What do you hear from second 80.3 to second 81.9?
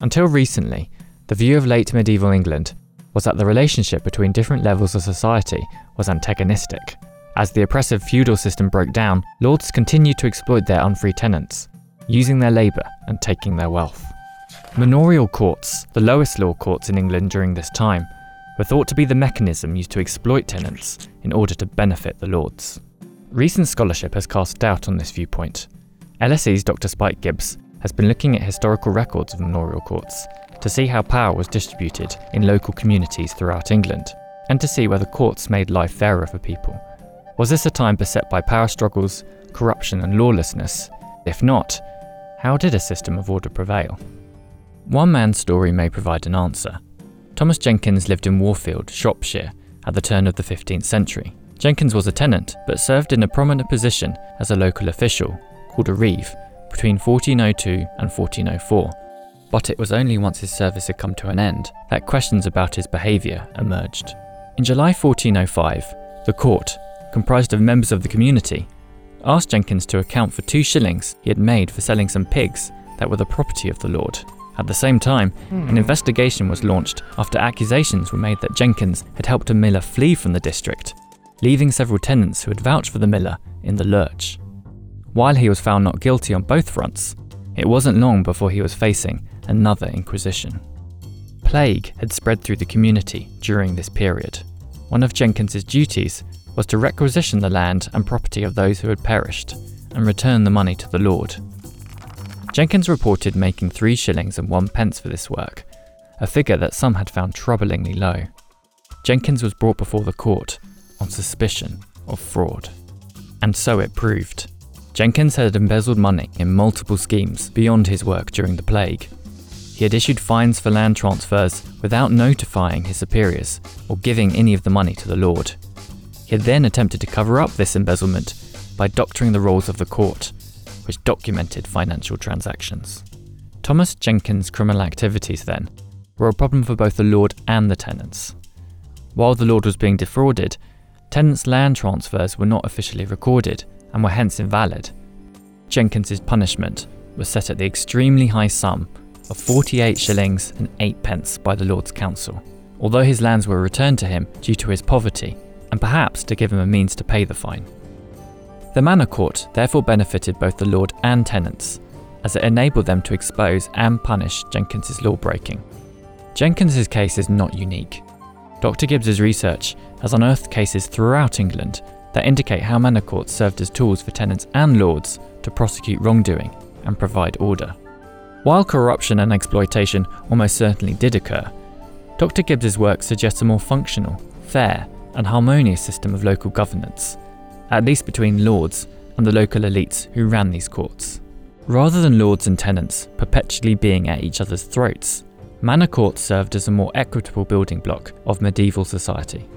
the district, leaving